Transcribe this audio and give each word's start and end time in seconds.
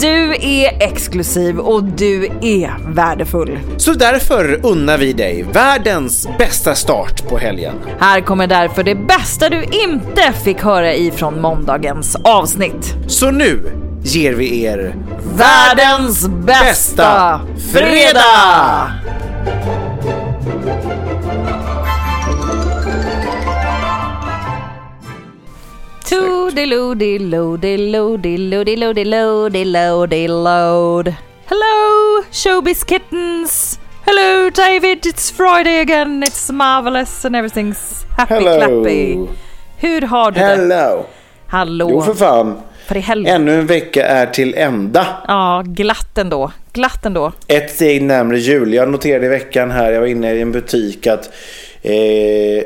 Du 0.00 0.34
är 0.40 0.82
exklusiv 0.82 1.58
och 1.58 1.84
du 1.84 2.26
är 2.42 2.94
värdefull. 2.94 3.58
Så 3.76 3.92
därför 3.92 4.66
unnar 4.66 4.98
vi 4.98 5.12
dig 5.12 5.46
världens 5.52 6.28
bästa 6.38 6.74
start 6.74 7.28
på 7.28 7.38
helgen. 7.38 7.74
Här 8.00 8.20
kommer 8.20 8.46
därför 8.46 8.82
det 8.82 8.94
bästa 8.94 9.48
du 9.48 9.62
inte 9.62 10.32
fick 10.44 10.60
höra 10.62 10.94
ifrån 10.94 11.40
måndagens 11.40 12.16
avsnitt. 12.24 12.94
Så 13.06 13.30
nu 13.30 13.60
ger 14.02 14.32
vi 14.32 14.62
er 14.64 14.94
Världens 15.36 16.28
bästa 16.28 17.40
fredag! 17.72 18.90
Hello, 31.46 32.22
showbiz 32.30 32.84
kittens! 32.84 33.78
Hello, 34.04 34.50
David, 34.50 35.06
it's 35.06 35.30
Friday 35.30 35.80
again, 35.80 36.22
it's 36.22 36.50
marvelous 36.52 37.24
and 37.24 37.36
everything's 37.36 38.04
happy 38.16 38.34
Hello. 38.34 38.56
clappy. 38.56 39.28
Hur 39.76 40.00
har 40.00 40.30
du 40.30 40.40
det? 40.40 40.46
Hello! 40.46 41.06
Hallå! 41.46 41.88
Jo 41.90 42.02
för 42.02 42.14
fan. 42.14 42.60
För 42.86 42.94
i. 42.94 43.26
Ännu 43.26 43.58
en 43.58 43.66
vecka 43.66 44.06
är 44.06 44.26
till 44.26 44.54
ända. 44.54 45.06
Ja, 45.28 45.62
glatt 45.66 46.18
ändå. 46.18 46.52
Glatt 46.72 47.06
ändå. 47.06 47.32
Ett 47.46 47.70
steg 47.70 48.02
närmare 48.02 48.38
jul. 48.38 48.74
Jag 48.74 48.88
noterade 48.88 49.26
i 49.26 49.28
veckan 49.28 49.70
här, 49.70 49.92
jag 49.92 50.00
var 50.00 50.06
inne 50.06 50.34
i 50.34 50.40
en 50.40 50.52
butik 50.52 51.06
att 51.06 51.30
eh, 51.82 51.92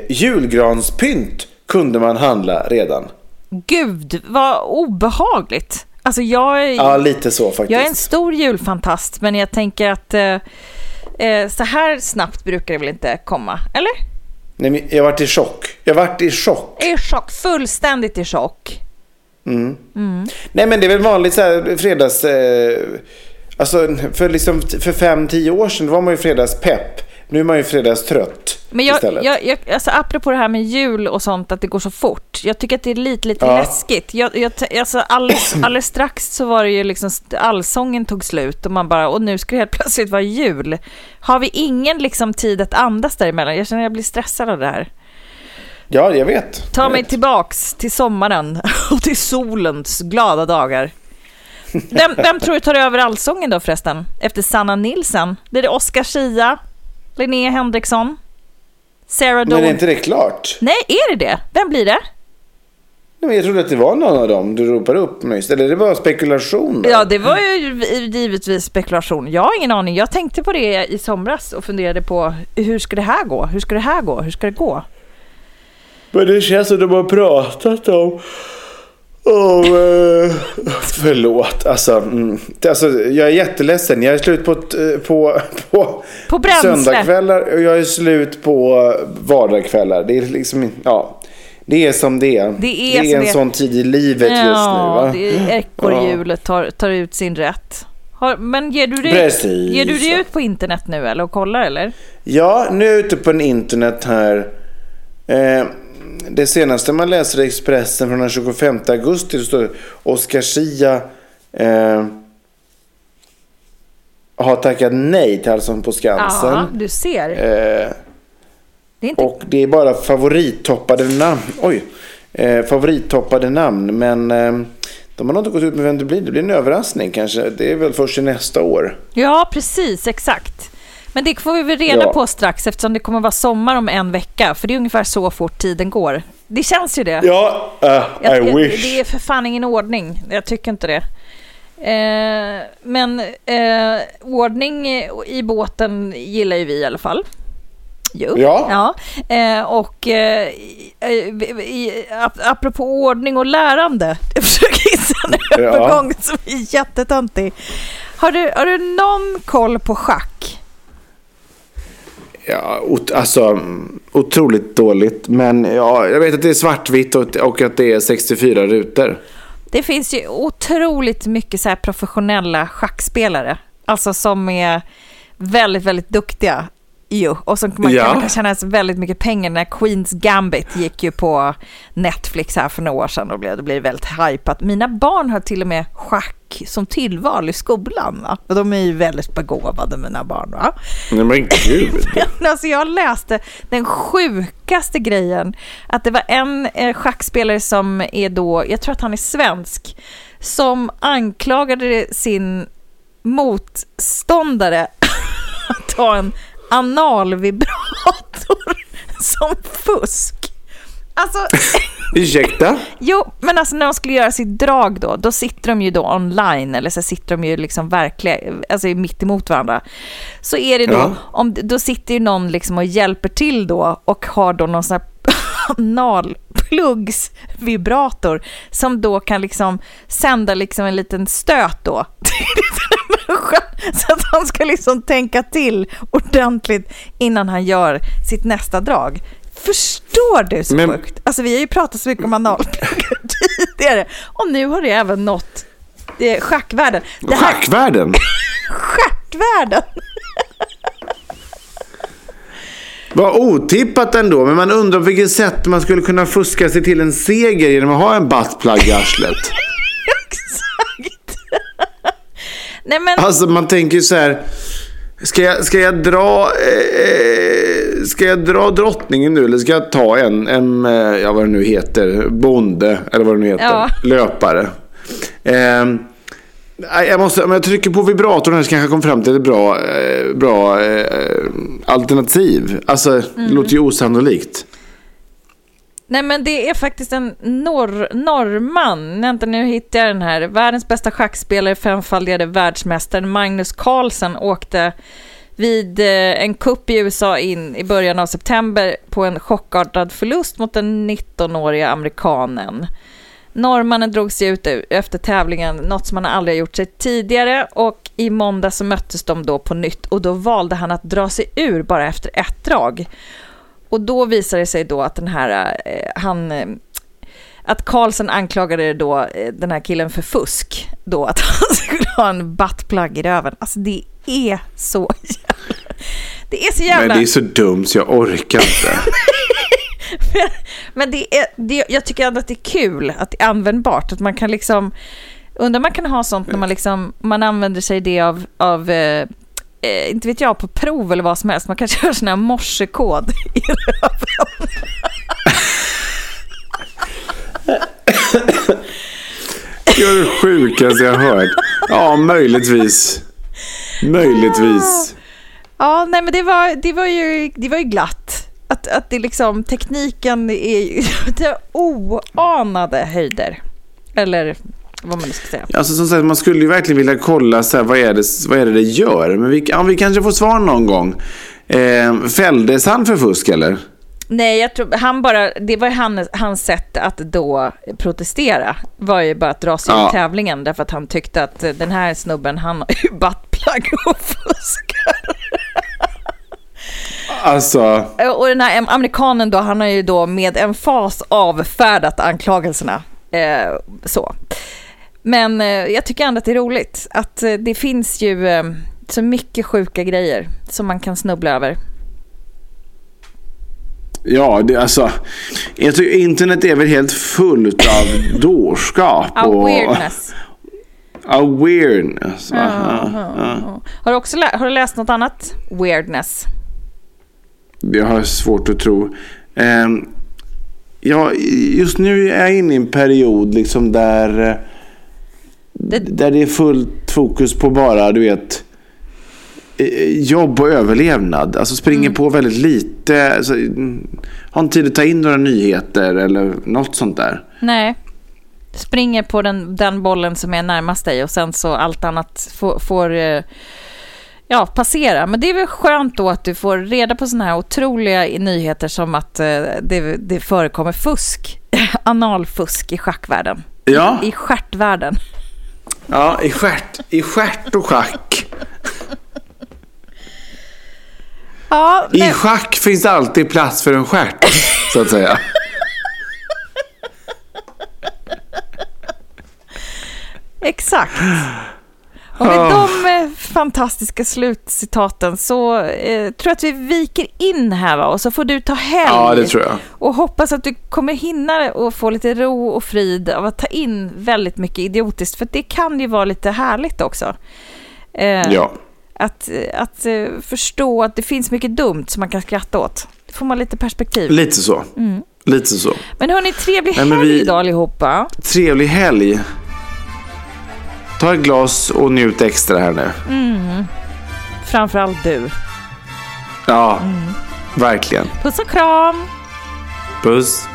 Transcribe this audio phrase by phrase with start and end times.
[0.09, 3.03] julgranspynt kunde man handla redan.
[3.67, 5.85] Gud, vad obehagligt.
[6.03, 7.71] Alltså jag är, Ja, lite så faktiskt.
[7.71, 10.37] jag är en stor julfantast, men jag tänker att eh,
[11.27, 13.91] eh, så här snabbt brukar det väl inte komma, eller?
[14.55, 15.65] Nej, jag varit i chock.
[15.83, 16.83] Jag varit i chock.
[16.83, 18.79] I chock, fullständigt i chock.
[20.51, 22.23] Nej men det är väl vanligt så här fredags...
[22.23, 22.79] Eh,
[23.57, 27.01] alltså för liksom för fem, tio år sedan var man ju fredagspepp.
[27.27, 29.23] Nu är man ju fredagstrött Men jag, istället.
[29.23, 32.32] jag, jag, alltså apropå det här med jul och sånt, att det går så fort.
[32.45, 33.57] Jag tycker att det är lite, lite Ja.
[33.57, 34.13] läskigt.
[34.13, 38.71] Jag, jag, alltså alldeles, alldeles strax så var det ju liksom, allsången tog slut och
[38.71, 40.77] man bara, och nu ska det helt plötsligt vara jul.
[41.19, 43.55] Har vi ingen liksom tid att andas däremellan?
[43.57, 44.89] Jag känner att jag blir stressad av det här.
[45.87, 46.73] Ja, jag vet.
[46.73, 47.09] Ta jag mig vet.
[47.09, 48.61] tillbaks till sommaren
[48.91, 50.91] och till solens glada dagar.
[51.89, 54.05] Vem, vem tror du tar över allsången då förresten?
[54.21, 55.35] Efter Sanna Nilsson?
[55.49, 56.57] Blir det Oscar Schia?
[57.15, 58.17] Linnea Henriksson?
[59.07, 59.63] Sarah Men Dawn?
[59.63, 60.57] är inte det klart?
[60.61, 61.39] Nej, är det det?
[61.53, 61.97] Vem blir det?
[63.23, 65.49] Nej, men jag trodde att det var någon av dem du ropar upp nyss.
[65.49, 66.85] Eller det bara spekulation?
[66.89, 69.31] Ja, det var ju givetvis spekulation.
[69.31, 69.95] Jag har ingen aning.
[69.95, 73.45] Jag tänkte på det i somras och funderade på hur ska det här gå?
[73.45, 74.21] Hur ska det här gå?
[74.21, 74.83] Hur ska det gå?
[76.11, 78.19] Men det känns som de har pratat om...
[79.23, 80.35] om eh,
[80.81, 82.89] förlåt, alltså, mm, alltså.
[82.89, 84.03] Jag är jätteledsen.
[84.03, 84.55] Jag är slut på,
[85.07, 85.39] på,
[85.71, 88.93] på, På söndagskvällar och jag är slut på
[89.27, 90.03] vardagskvällar.
[90.03, 90.71] Det är liksom...
[90.83, 91.19] Ja,
[91.65, 92.53] det är som det är.
[92.59, 93.31] Det är som en det är.
[93.31, 94.49] sån tid i livet just nu.
[94.49, 95.11] Ja, Va?
[95.13, 97.85] det är ekorrhjulet tar, tar ut sin rätt.
[98.11, 99.73] Har, men ger du, Precis.
[99.75, 101.91] ger du dig ut på internet nu eller och kollar eller?
[102.23, 104.47] Ja, nu är jag ute på en internet här.
[105.27, 105.65] Eh,
[106.29, 109.69] det senaste man läser i Expressen från den 25 augusti så står det
[110.03, 111.01] Oscar Schia
[111.51, 112.05] eh,
[114.35, 116.49] har tackat nej till Allsång på Skansen.
[116.49, 117.29] Ja, du ser.
[117.29, 117.87] Eh,
[119.03, 119.21] Det inte...
[119.23, 121.41] och det är bara favorittoppade namn.
[121.61, 121.83] Oj.
[122.33, 123.97] Eh, favorittoppade namn.
[123.97, 124.51] Men eh,
[125.15, 126.21] de har nog inte gått ut med vem det blir.
[126.21, 127.49] Det blir en överraskning kanske.
[127.49, 128.99] Det är väl först i nästa år.
[129.13, 130.71] Ja, precis, exakt.
[131.13, 132.13] Men det får vi väl reda Ja.
[132.13, 134.55] på strax eftersom det kommer vara sommar om en vecka.
[134.55, 136.21] För det är ungefär så fort tiden går.
[136.47, 137.21] Det känns ju det.
[137.23, 138.83] Ja, uh, I jag- wish.
[138.83, 140.21] Det är för fan ingen ordning.
[140.29, 141.03] Jag tycker inte det.
[141.91, 144.87] Eh, men eh, ordning
[145.25, 147.23] i båten gillar ju vi i alla fall.
[148.13, 148.33] Jo.
[148.37, 148.67] Ja.
[149.27, 149.35] ja.
[149.35, 150.49] Eh, och eh,
[152.43, 154.17] apropå ordning och lärande.
[154.35, 155.57] Jag försöker gissa en Ja.
[155.57, 157.53] övergång som är jättetöntig.
[158.17, 160.59] Har du, har du någon koll på schack?
[162.45, 163.59] Ja, ot- alltså
[164.11, 165.27] otroligt dåligt.
[165.27, 169.19] Men ja, jag vet att det är svartvitt och, och att det är 64 rutor.
[169.71, 173.57] Det finns ju otroligt mycket så professionella schackspelare.
[173.85, 174.81] Alltså som är
[175.37, 176.67] väldigt, väldigt duktiga
[177.17, 177.35] ju.
[177.43, 178.19] Och så man, Ja.
[178.19, 179.49] kan, tjäna väldigt mycket pengar.
[179.49, 181.55] När Queens Gambit gick ju på
[181.93, 184.61] Netflix här för några år sedan och blev, det blev väldigt hypat.
[184.61, 188.19] Mina barn har till och med schack som tillval i skolan.
[188.23, 188.37] Va?
[188.47, 190.51] Och de är ju väldigt begåvade mina barn.
[190.51, 190.75] Va?
[191.11, 192.05] Nej men gud.
[192.39, 193.39] Men alltså jag läste
[193.69, 195.53] den sjukaste grejen.
[195.87, 199.97] Att det var en eh, schackspelare som är då, jag tror att han är svensk,
[200.39, 202.65] som anklagade sin
[203.23, 204.87] motståndare
[205.69, 206.31] att ta en
[206.71, 208.57] analvibrator
[209.19, 210.35] som fusk.
[211.13, 211.39] Alltså,
[212.15, 212.77] Ursäkta?
[212.99, 216.05] Jo, men alltså när de skulle göra sitt drag då, då sitter de ju då
[216.13, 219.81] online eller så sitter de ju liksom verkligen, alltså mitt emot varandra.
[220.41, 221.11] Så är det då, Ja.
[221.21, 224.95] om, då sitter ju någon liksom och hjälper till då och har då någon sån
[224.97, 225.07] här
[225.69, 232.05] analpluggsvibrator som då kan liksom sända liksom en liten stöt då
[233.93, 237.99] så att han ska liksom tänka till ordentligt innan han gör
[238.29, 239.21] sitt nästa drag.
[239.55, 241.19] Förstår du så Men- sjukt?
[241.23, 243.21] Alltså vi har ju pratat så mycket om analpluggar
[243.77, 245.65] tidigare och nu har det även nått
[246.19, 247.01] eh, schackvärlden.
[247.21, 248.13] Det här, Schackvärlden?
[248.69, 249.81] stjärtvärlden!
[253.13, 257.01] Vad otippat ändå, men man undrar på vilket sätt man skulle kunna fuska sig till
[257.01, 259.37] en seger genom att ha en buttplug i arslet.
[260.27, 261.37] Exakt!
[262.85, 264.41] Nej men, Alltså man tänker ju så här.
[265.21, 270.17] Ska jag, ska jag dra eh, Ska jag dra drottningen nu eller ska jag ta
[270.17, 273.89] en, en eh, ja vad det nu heter, bonde eller vad det nu heter, Ja.
[274.03, 274.67] löpare.
[275.43, 275.85] Eh,
[276.91, 279.35] nej, jag måste, om jag trycker på vibratorn här så kanske jag kommer fram till
[279.35, 281.43] ett bra, eh, bra eh,
[281.85, 282.81] alternativ.
[282.85, 284.65] Alltså det låter ju osannolikt.
[286.07, 290.87] nej men det är faktiskt en norr, norrman, vänta nu hittar jag den här, världens
[290.87, 294.93] bästa schackspelare, femfaldigade världsmästaren Magnus Carlsen åkte
[295.55, 300.59] vid eh, en kupp i USA in i början av september på en chockartad förlust
[300.59, 302.87] mot den 19-åriga amerikanen.
[303.53, 308.29] Norrmannen drog sig ut efter tävlingen, något som han aldrig gjort sig tidigare och i
[308.29, 311.83] måndag så möttes de då på nytt och då valde han att dra sig ur
[311.83, 313.05] bara efter ett drag.
[313.89, 316.67] Och då visade det sig då att den här, eh, han, eh,
[317.63, 322.29] att Carlsen anklagade då eh, den här killen för fusk, då att han skulle ha
[322.29, 323.55] en buttplug i röven.
[323.59, 325.85] Alltså det är så jävla,
[326.49, 327.07] det är så jävla...
[327.07, 328.99] Men det är så dumt så jag orkar inte.
[330.33, 330.49] Men
[330.93, 334.11] det är, det, jag tycker ändå att det är kul, att det är användbart.
[334.11, 334.91] Att man kan liksom,
[335.55, 339.27] undrar man kan ha sånt när man liksom, man använder sig det av, av eh,
[339.81, 341.67] eh, inte vet jag, på prov eller vad som helst.
[341.67, 344.69] Man kan köra sån här morsekod i röven.
[349.95, 351.49] Det var det sjukaste jag hört.
[351.89, 353.21] Ja, möjligtvis.
[354.03, 355.15] Möjligtvis.
[355.77, 358.22] Ja, nej men det var, det var, ju, det var ju glatt.
[358.93, 361.03] Att, det liksom, tekniken är ju
[361.71, 363.61] oanade höjder.
[364.15, 364.55] Eller
[365.03, 365.65] vad man nu ska säga.
[365.73, 368.57] Alltså som sagt, man skulle ju verkligen vilja kolla så här, vad, är det, vad
[368.59, 369.37] är det det gör.
[369.37, 371.15] Men vi, ja, vi kanske får svar någon gång.
[371.67, 373.77] Eh, fälldes han för fusk eller?
[374.27, 379.35] Nej, jag tror han bara, det var han, hans sätt att då protestera, var ju
[379.35, 380.07] bara att dra sig Ja.
[380.07, 384.17] ur tävlingen, därför att han tyckte att den här snubben, han har ju buttplug och
[384.19, 385.32] fuskar.
[387.43, 388.05] Alltså,
[388.37, 393.03] Och den här amerikanen då, han har ju då med en fas avfärdat anklagelserna.
[393.31, 393.73] Eh,
[394.05, 394.35] så.
[395.23, 398.63] Men eh, jag tycker ändå att det är roligt att eh, det finns ju eh,
[399.09, 401.77] så mycket sjuka grejer som man kan snubbla över.
[404.23, 405.11] ja, det, alltså.
[405.75, 409.45] Jag tycker internet är väl helt fullt av dårskap.
[409.45, 410.33] Och, weirdness.
[411.27, 412.51] Ja, weirdness.
[412.51, 412.57] va?
[413.13, 413.81] Ja, ja.
[414.03, 416.45] Har du också lä- har du läst något annat weirdness?
[417.91, 419.15] Jag har svårt att tro.
[419.55, 419.87] Eh,
[421.01, 421.31] ja,
[421.77, 424.61] just nu är jag inne i en period liksom där,
[425.73, 428.63] Det- där det är fullt fokus på bara, du vet,
[429.77, 431.55] eh, jobb och överlevnad.
[431.55, 432.13] Alltså springer Mm.
[432.13, 433.33] på väldigt lite.
[433.33, 433.53] Alltså,
[434.51, 437.43] har inte tid att ta in några nyheter eller något sånt där.
[437.59, 437.95] Nej.
[438.75, 442.79] Springer på den, den bollen som är närmast dig och sen så allt annat får,
[442.79, 443.41] får eh,
[444.47, 445.27] ja, passera.
[445.27, 448.87] Men det är väl skönt då att du får reda på sådana här otroliga nyheter
[448.87, 449.45] som att eh,
[449.81, 451.59] det, det förekommer fusk,
[452.03, 453.63] analfusk i schackvärlden.
[453.85, 455.15] Ja, I stjärtvärlden.
[456.07, 458.45] ja i, stjärt, i stjärt och schack.
[461.69, 464.45] Ja, I men, schack finns alltid plats för en stjärt,
[464.93, 465.39] så att säga.
[470.61, 471.21] exakt.
[472.37, 477.97] Och med de eh, fantastiska slutcitaten så eh, tror jag att vi viker in här
[477.97, 478.07] va?
[478.07, 479.09] och så får du ta helg.
[479.13, 479.75] Ja, det tror jag.
[479.89, 483.67] Och hoppas att du kommer hinna och få lite ro och frid av att ta
[483.67, 485.35] in väldigt mycket idiotiskt.
[485.37, 487.35] För det kan ju vara lite härligt också.
[488.13, 488.71] Eh, Ja.
[489.19, 493.07] Att, att eh, förstå att det finns mycket dumt som man kan skratta åt.
[493.27, 494.31] Det får man lite perspektiv.
[494.31, 494.83] Lite så.
[495.45, 495.93] Lite så.
[496.19, 498.27] Men hörni, trevlig Nej, helg vi- idag allihopa.
[498.43, 499.39] Trevlig helg.
[501.19, 503.11] Ta ett glas och njut extra här nu.
[504.65, 505.49] Framförallt du.
[506.67, 506.99] Ja,
[507.75, 508.27] verkligen.
[508.43, 509.15] Puss och kram!
[510.23, 510.67] Puss.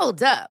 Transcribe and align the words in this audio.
Hold 0.00 0.22
up. 0.22 0.53